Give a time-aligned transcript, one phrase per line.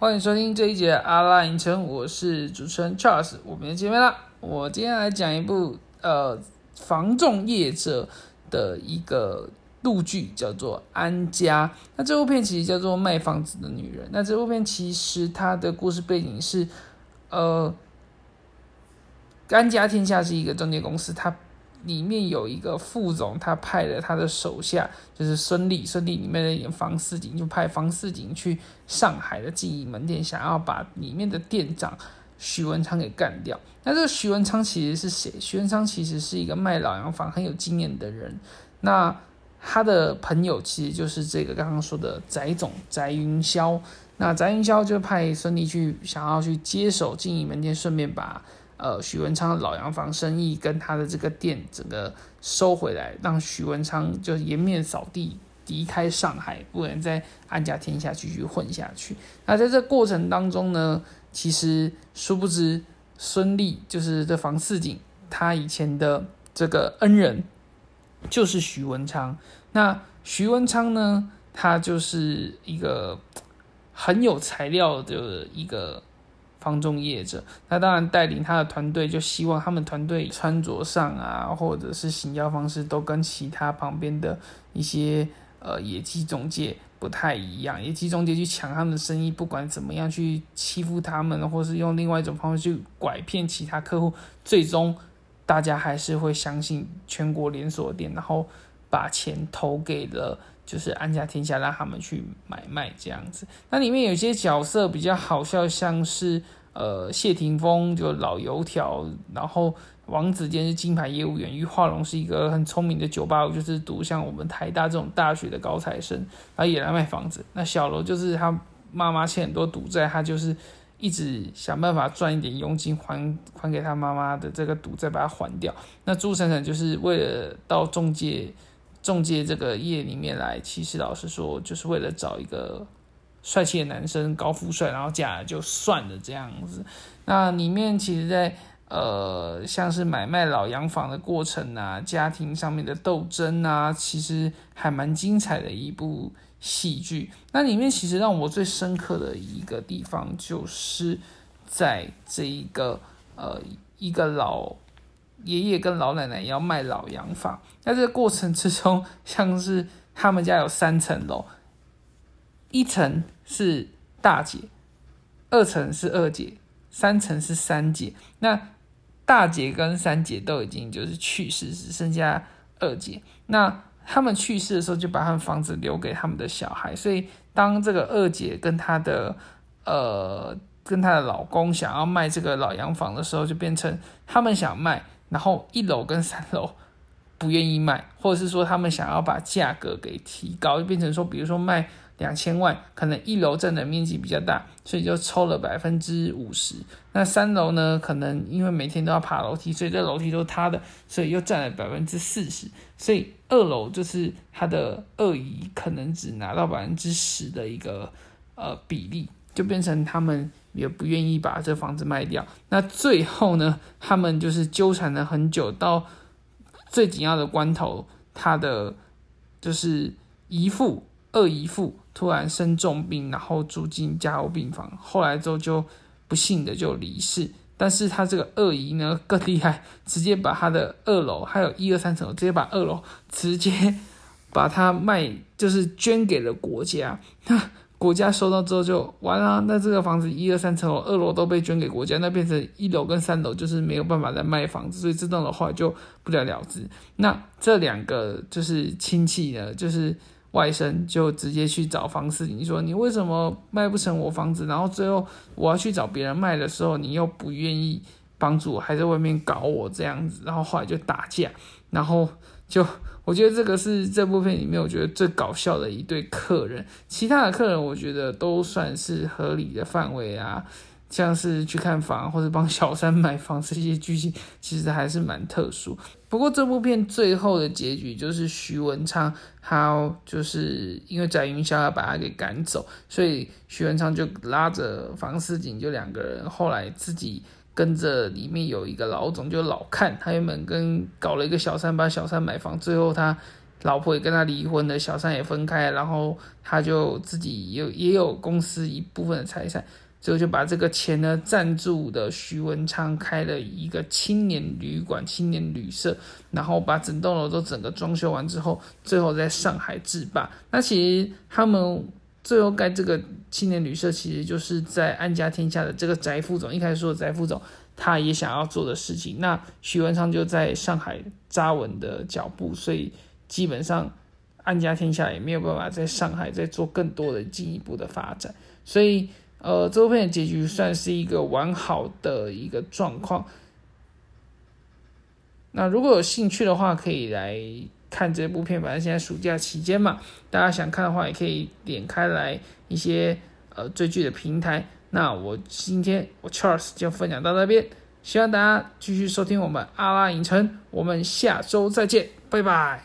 [0.00, 4.16] 欢迎收听这一节阿拉影城，我是主持人 Charles，我们又见面啦。
[4.40, 6.38] 我今天来讲一部呃
[6.74, 8.08] 防重业者
[8.48, 9.50] 的一个
[9.82, 11.70] 陆剧，叫做《安家》。
[11.96, 14.06] 那这部片其实叫做《卖房子的女人》。
[14.10, 16.66] 那这部片其实它的故事背景是，
[17.28, 17.74] 呃，
[19.50, 21.36] 安家天下是一个中介公司，它。
[21.84, 24.88] 里面有一个副总，他派了他的手下，
[25.18, 31.96] 就是孙俪，孙俪里面的演房四锦，就派房四锦去上海的记忆门店，想要把里面的店长
[32.38, 33.58] 许文昌给干掉。
[33.84, 35.32] 那这个徐文昌其实是谁？
[35.40, 38.38] 徐文昌其实是一个卖老洋房很有经验的人。
[38.80, 39.14] 那
[39.62, 43.80] 他的朋友其实就是这个刚刚说的翟总翟云霄。
[44.18, 48.42] 那翟云霄就派孙俪去，想要去接手经营门店，顺便把。
[48.82, 59.14] 呃，许文昌的老洋房生意跟他的这个店整个收回来，让许文昌就颜面扫地，离开上海，不能在安家天下继续混下去。
[59.44, 62.82] 那在这过程当中呢，其实殊不知
[63.18, 67.44] 孙俪就是这房四锦，他以前的这个恩人
[68.30, 69.36] 就是许文昌。
[69.72, 73.20] 那许文昌呢，他就是一个
[73.92, 76.02] 很有材料的一个。
[76.60, 84.38] 方中业者，那当然带领他的团队，就希望他们团队穿着上啊，或者是行销方式，都跟其他旁边的
[84.74, 85.26] 一些
[85.58, 87.82] 呃野鸡中介不太一样。
[87.82, 94.12] 野鸡中介去抢他们的生意，不管怎么样去欺负他们，或是用另外一种方式去拐骗其他客户，
[94.44, 94.94] 最终
[95.46, 98.46] 大家还是会相信全国连锁店，然后
[98.90, 100.38] 把钱投给了
[100.70, 103.46] 就是安家天下，让他们去买卖这样子。
[103.70, 106.42] 那里面有些角色比较好笑，像是。
[106.72, 109.04] 呃，谢霆锋就老油条，
[109.34, 109.74] 然后
[110.06, 116.16] 王子健是金牌业务员，于化龙是一个很聪明的酒吧，就是读像我们台大这种大学的高材生，
[116.54, 117.44] 然后也来卖房子。
[117.54, 118.56] 那小楼就是他
[118.92, 120.56] 妈妈欠很多赌债，他就是
[120.96, 125.74] 一直想办法赚一点佣金还还给他妈妈的这个赌债，把它还掉。
[126.04, 128.48] 那朱闪闪就是为了到中介
[129.02, 132.86] 中介这个业里面来，其实老实说，就是为了找一个。
[133.42, 136.84] 帅气的男生，高富帅，然后嫁了就算了这样子。
[137.24, 138.54] 那里面其实，在
[138.86, 146.30] 呃，像是买卖老洋房的过程啊，家庭上面的斗争啊，其实还蛮精彩的一部
[146.60, 147.30] 戏剧。
[147.52, 151.18] 那里面其实让我最深刻的一个地方，就是
[151.66, 153.00] 在这一个
[153.36, 153.58] 呃，
[153.96, 154.76] 一个老
[155.44, 161.44] 爷爷跟老奶奶要卖老洋房，在这个过程之中，像是他们家有三层楼。
[162.70, 163.88] 一层是
[164.20, 164.58] 大姐，
[165.50, 166.54] 二层是二姐，
[166.88, 168.14] 三层是三姐。
[168.38, 168.68] 那
[169.24, 172.44] 大姐跟三姐都已经就是去世，只剩下
[172.78, 173.22] 二姐。
[173.46, 176.94] 那他们去世的时候，就把他们房子留给他们的小孩。
[176.94, 179.36] 所以当这个二姐跟她的
[179.84, 186.70] 呃跟她的老公想要卖这个老洋房的时候，就变成他们想卖，然后一楼跟三楼
[187.38, 191.88] 不愿意卖，或者是说他们想要把价格给提高，就变成说，比如说卖。
[192.18, 196.74] 两千万，可能一楼占的面积比较大，所以就抽了百分之五十。
[197.14, 202.66] 那三楼呢，可能因为每天都要爬楼梯，所以这楼梯都是他的，所以又占了百分之四十。
[202.98, 208.12] 所以二楼就是他的二姨，可能只拿到百分之十的一个
[208.54, 209.30] 呃比例，
[209.60, 212.46] 就变成他们也不愿意把这房子卖掉。
[212.70, 216.06] 那最后呢，他们就是纠缠了很久，到
[216.88, 218.94] 最紧要的关头，他的
[219.60, 220.14] 就是
[220.48, 221.04] 姨父。
[221.32, 225.84] 二姨父突然生重病，然后住进加护病房，后来之后就
[226.26, 227.48] 不幸的就离世。
[227.76, 233.94] 但是他这个二姨呢更厉害，直接把他的二楼还有一二三层楼，直接把二楼直接
[234.50, 237.20] 把它卖，就是捐给了国家。
[237.46, 246.88] 那国家收到之后就完了，那这个房子一二三层楼，二楼都被捐给国家，那变成一楼跟三楼就是没有办法再卖房子，所以这栋的话就不了了之。
[247.16, 250.16] 那这两个就是亲戚呢，就是。
[250.52, 254.66] 外甥就直接去找房四锦，说你为什么卖不成我房子？
[254.66, 255.24] 然后最后
[255.54, 258.02] 我要去找别人卖的时候，你又不愿意
[258.36, 260.42] 帮助我，还在外面搞我这样子。
[260.44, 261.48] 然后后来就打架，
[261.90, 262.28] 然后
[262.70, 262.86] 就
[263.26, 270.64] 我觉得这个是这部片里面我觉得最搞笑的一对客人，其他的客人我觉得都算是合理的范围啊。
[271.10, 275.98] 像是去看房或者帮小三买房这些剧情，其实还是蛮特殊。
[276.28, 287.42] 不过这部片最后的结局就是徐文昌，他就是因为翟云霄要把他给赶走，所以徐文昌就拉着房思锦就两个人，后来自己
[287.74, 293.36] 跟着里面有一个老总就老看，他原本跟搞了一个小三，把小三买房，最后他
[293.82, 299.82] 老婆也跟他离婚了，小三也分开，然后他就自己有也有公司一部分的财产，
[300.20, 306.14] 最后就把这个钱呢赞助的徐文昌开了一个青年旅馆、青年旅社，
[306.50, 310.50] 然后把整栋楼都整个装修完之后，最后在上海制霸。
[310.70, 312.04] 那其实他们
[312.42, 313.20] 最后盖这个
[313.50, 317.60] 青年旅社，其实就是在安家天下的这个翟副总一开始说的翟副总，
[317.96, 319.36] 他也想要做的事情。
[319.38, 323.12] 那徐文昌就在上海扎稳的脚步，所以。
[323.50, 324.08] 基本上，
[324.62, 328.54] 安家天下也没有办法在上海再做更多的进一步的发展，
[328.84, 329.28] 所以，
[329.58, 333.44] 呃，这部片的结局算是一个完好的一个状况。
[335.72, 337.60] 那如果有兴趣的话，可以来
[338.10, 338.82] 看这部片。
[338.82, 340.20] 反正现在暑假期间嘛，
[340.50, 342.58] 大家想看的话，也可以点开来
[342.88, 343.38] 一些
[343.74, 344.84] 呃追剧的平台。
[345.10, 347.86] 那我今天我 Charles 就分享到这边，
[348.22, 353.00] 希望大家继续收听我们阿拉影城，我们下周再见，拜拜。